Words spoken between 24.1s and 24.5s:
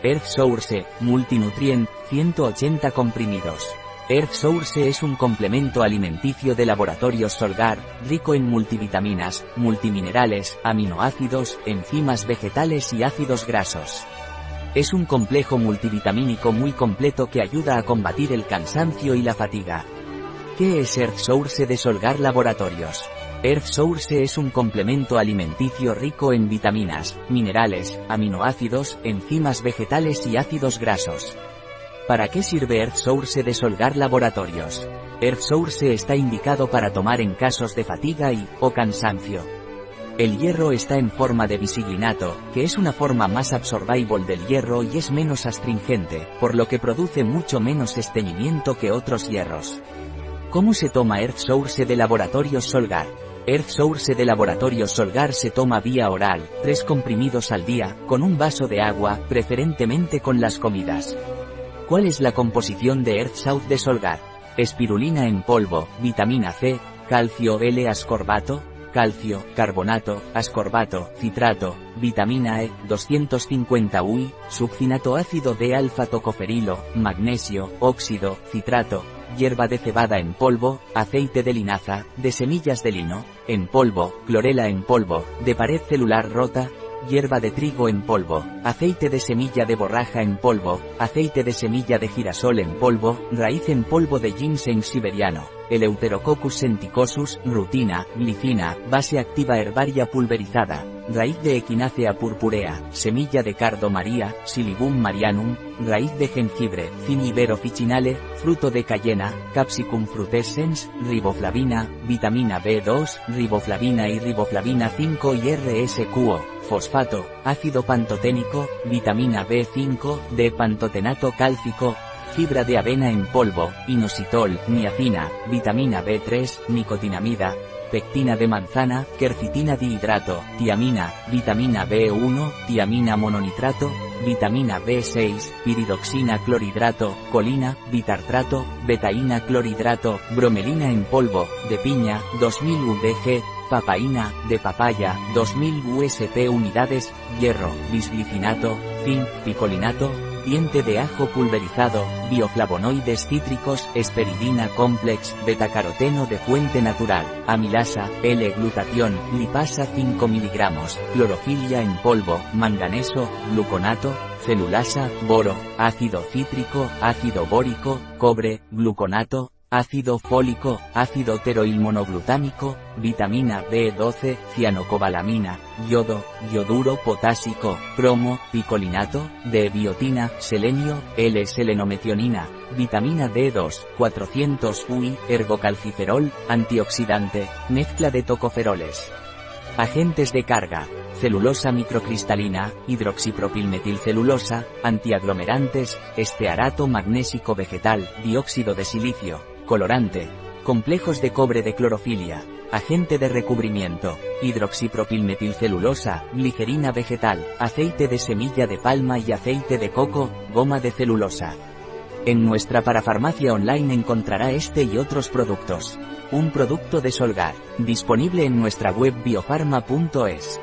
es un